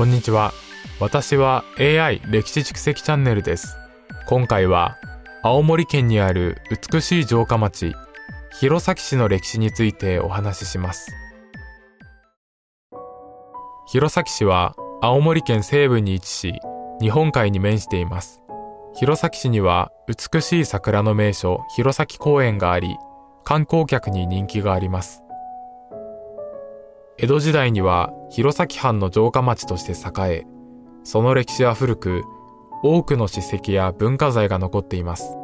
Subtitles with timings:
[0.00, 0.54] こんにちは。
[0.98, 3.76] 私は AI 歴史蓄積チャンネルです。
[4.26, 4.96] 今回は
[5.42, 7.94] 青森県にある美しい城下町
[8.58, 11.12] 弘前市の歴史についてお話しします。
[13.88, 16.54] 弘前市は青森県西部に位置し
[17.02, 18.40] 日本海に面しています。
[18.94, 22.96] 弘前市には美しい桜の名所弘前公園があり
[23.44, 25.20] 観光客に人気があります。
[27.22, 30.46] 江戸時代には弘前藩の城下町として栄え
[31.04, 32.24] その歴史は古く
[32.82, 35.36] 多くの史跡や文化財が残っています。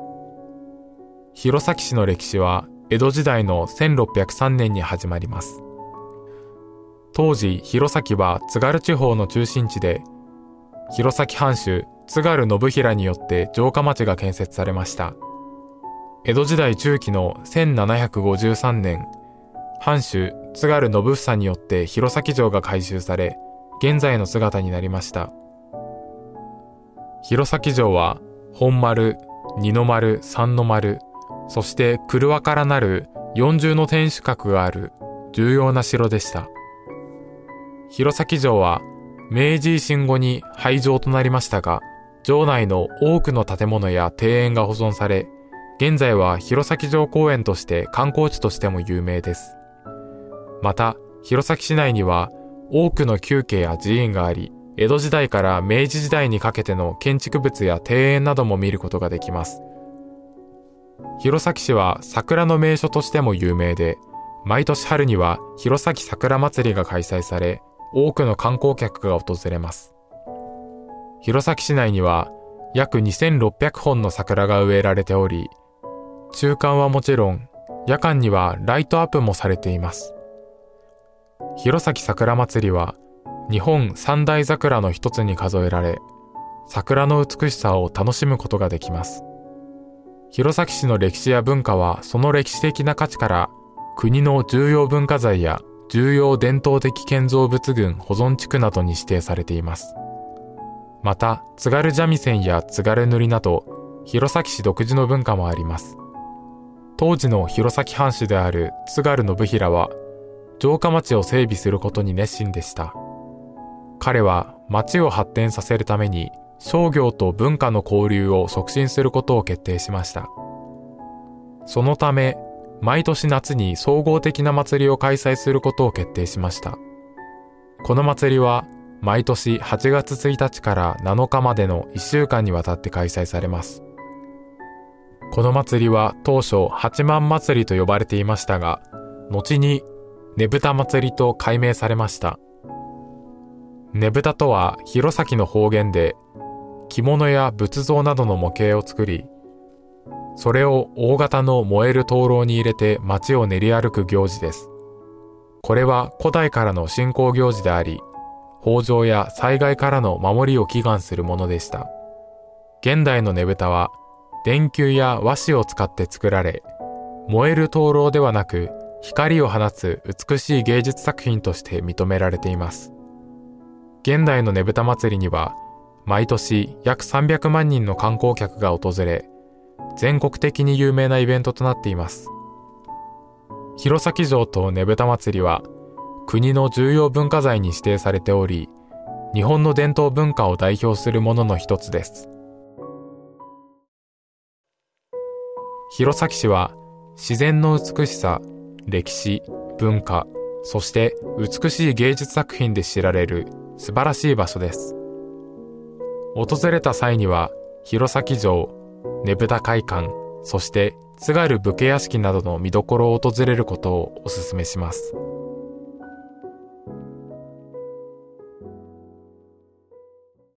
[1.35, 5.61] 弘前市の歴史は江戸時代の1603年に始まります。
[7.13, 10.03] 当時弘前は津軽地方の中心地で
[10.93, 15.13] 弘前藩主津軽信平によって城下町が建設されました。
[16.25, 19.05] 江戸時代中期の1753年
[19.79, 23.37] 藩主津軽信房によって弘前城が改修され
[23.83, 25.31] 現在の姿になりました。
[27.23, 28.19] 弘前城は
[28.55, 29.19] 本丸
[29.59, 30.99] 二の丸三の丸
[31.49, 34.93] そして車からなる四重の天守閣がある
[35.33, 36.49] 重要な城でした。
[37.91, 38.81] 弘前城は
[39.31, 41.81] 明治維新後に廃城となりましたが
[42.23, 45.29] 城内の多くの建物や庭園が保存され
[45.79, 49.57] 現在は弘前城公園として観光地としても有名です。
[50.67, 52.29] また、弘前市内には
[52.73, 59.63] 多くの宮家や寺院があり、江戸時代から明治時代にかけての建築物や庭園なども見ることができます。
[61.21, 63.97] 弘前市は桜の名所としても有名で、
[64.45, 67.63] 毎年春には弘前桜祭りが開催され、
[67.95, 69.95] 多くの観光客が訪れます。
[71.21, 72.29] 弘前市内には
[72.75, 75.49] 約2600本の桜が植えられており、
[76.33, 77.49] 中間はもちろん、
[77.87, 80.13] 夜間にはライトアップもされています。
[81.59, 82.95] 弘前桜祭りは
[83.51, 85.99] 日本三大桜の一つに数えられ、
[86.69, 89.23] 桜の美しさを楽しむことができます。
[90.31, 93.51] 弘前市の歴史や文化はその歴史的な価値から
[93.97, 99.95] 国の重要文化財や重要伝統的建造物群保存地区などに指定されています。
[101.03, 105.97] また、津軽三味線や津軽塗など、弘前市独自の文化もあります。
[106.97, 109.89] 当時の弘前藩主である津軽信平は、
[110.61, 112.95] 城下町を整備することに熱心でした。
[113.99, 120.29] 彼は町を発展させるために商業と文化の交流を促進することを決定しました。
[121.67, 122.37] そのため、
[122.81, 126.79] 毎年夏に総合的な祭りを開催することを決定しました。
[127.85, 128.67] この祭りは
[129.01, 133.83] 毎年8月1日から7日までの1週間にわたって開催されます。
[135.33, 138.81] この祭りは当初八幡祭りと呼ばれていましたが、
[139.31, 139.83] 後に
[140.37, 142.39] ねぶた祭りと改名されました。
[143.95, 146.15] ねぶたとは弘前の方言で
[146.91, 149.25] 着物や仏像などの模型を作り、
[150.37, 154.69] それを大型の燃える灯籠に入れて街を練り歩く行事です。
[155.63, 157.99] これは古代からの信仰行事であり、
[158.65, 161.87] 豊穣や災害からの守りを祈願するものでした。
[162.83, 163.89] 現代のねぶたは
[164.45, 166.63] 電球や和紙を使って作られ、
[167.27, 168.71] 燃える灯籠ではなく
[169.07, 172.93] 光を放つ美しい芸術作品として認められています。
[174.03, 175.55] 現代のねぶた祭りには、
[176.07, 179.29] 毎年約300万人の観光客が訪れ、
[179.97, 182.29] 全国的に有名なイベントとなっています。
[183.77, 185.63] 弘前城とねぶた祭りは、
[186.27, 188.69] 国の重要文化財に指定されており、
[189.35, 192.29] 日本の伝統文化を代表するものの一つです。
[195.97, 196.75] 弘前市は
[197.15, 198.41] 自然の美しさ、
[198.87, 199.43] 歴史、
[199.79, 200.27] 文化、
[200.63, 204.95] そして美しい芸術作品で知られる素晴らしい場所です。
[206.35, 207.51] 訪れた際には、
[207.85, 208.73] 弘前城、
[209.25, 210.09] ねぶた会館、
[210.43, 215.15] そして津軽武家屋敷などの見どころを訪れることをお勧めします。